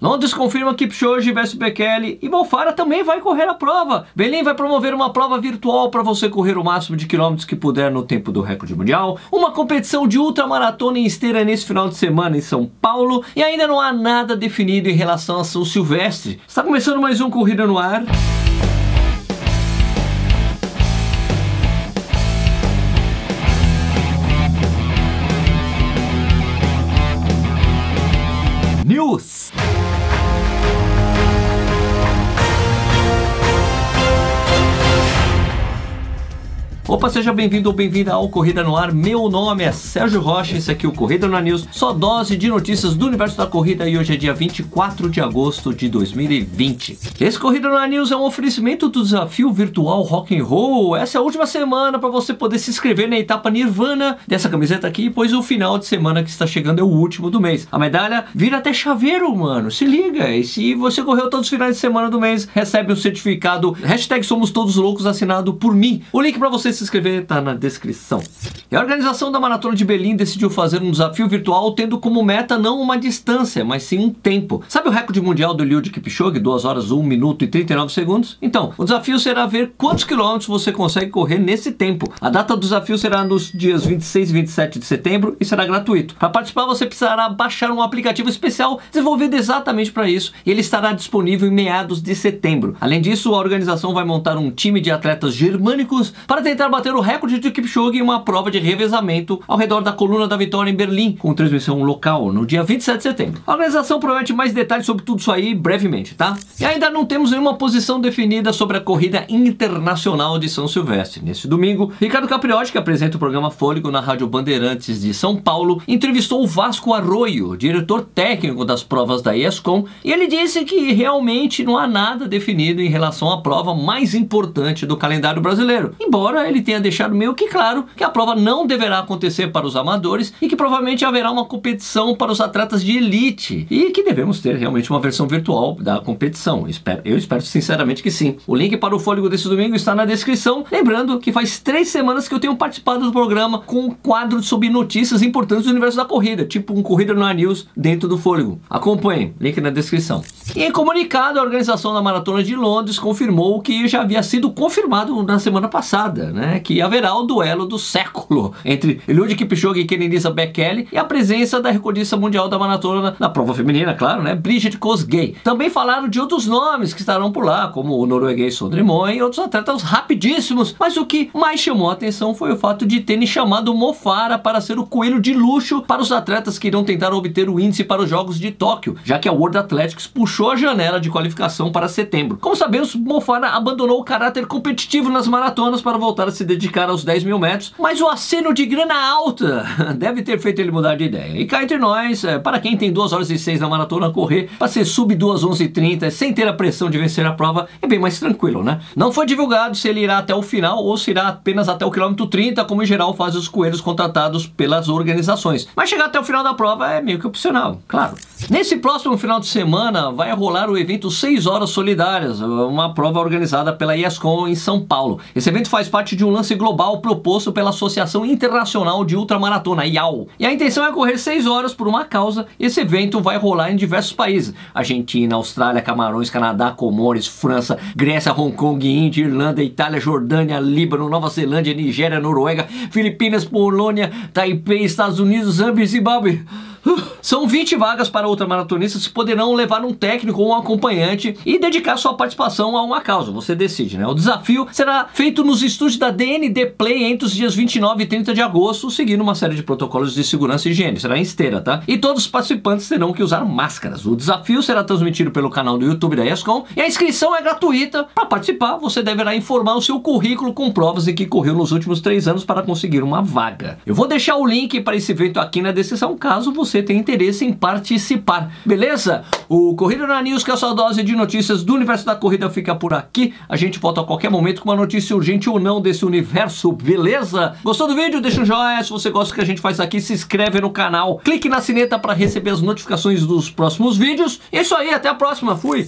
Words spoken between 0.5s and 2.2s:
que Kipchoge versus Bekele